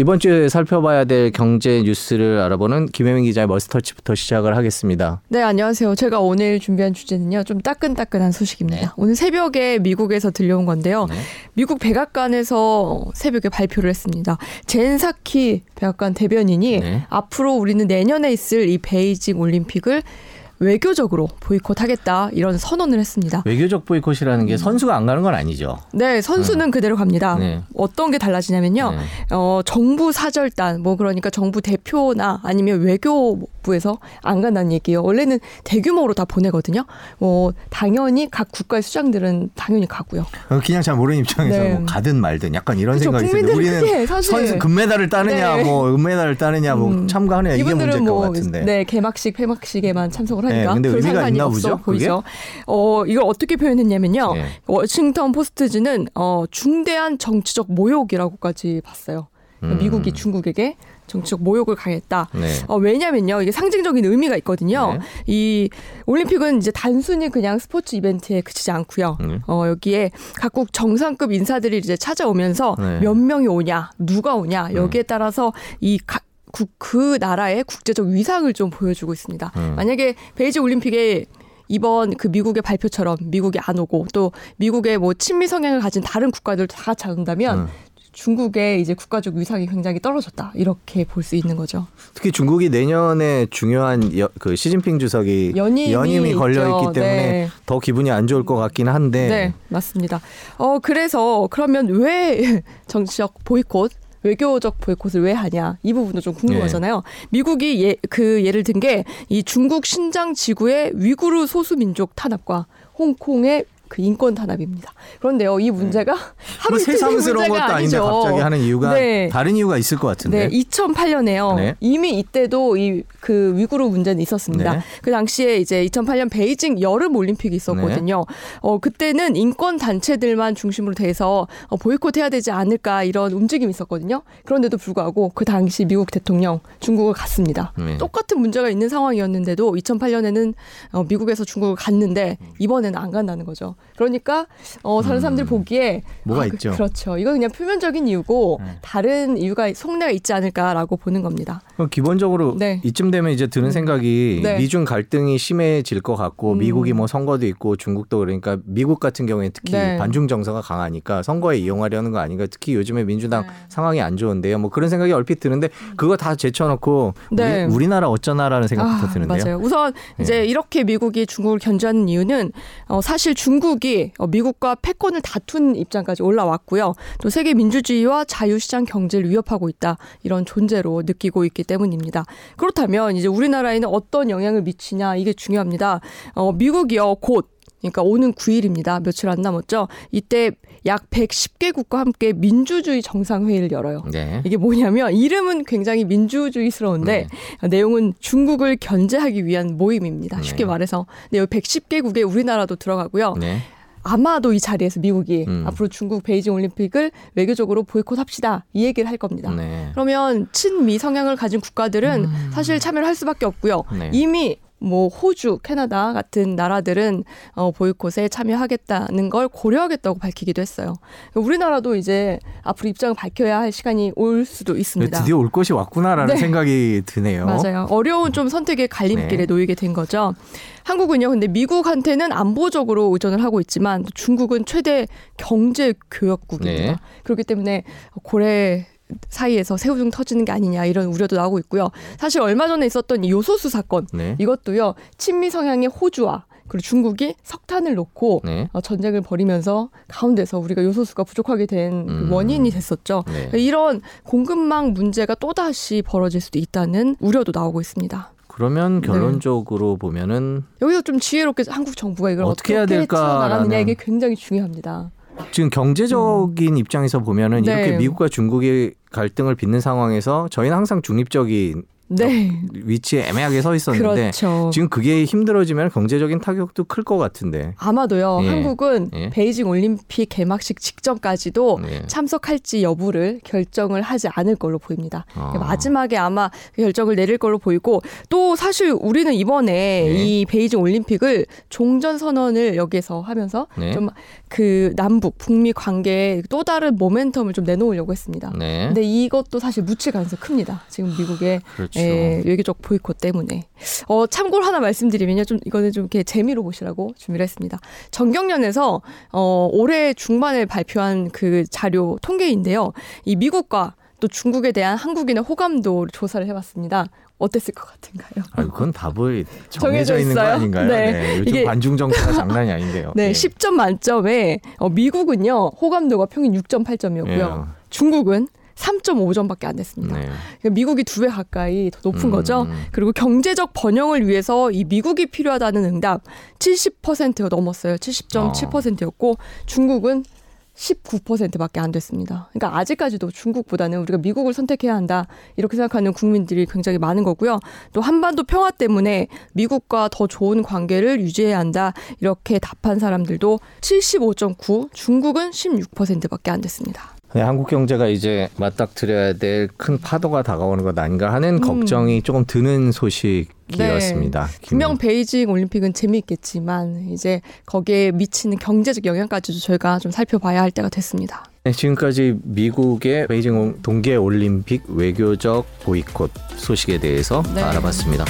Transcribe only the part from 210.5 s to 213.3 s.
친미 성향을 가진 국가들은 사실 참여를 할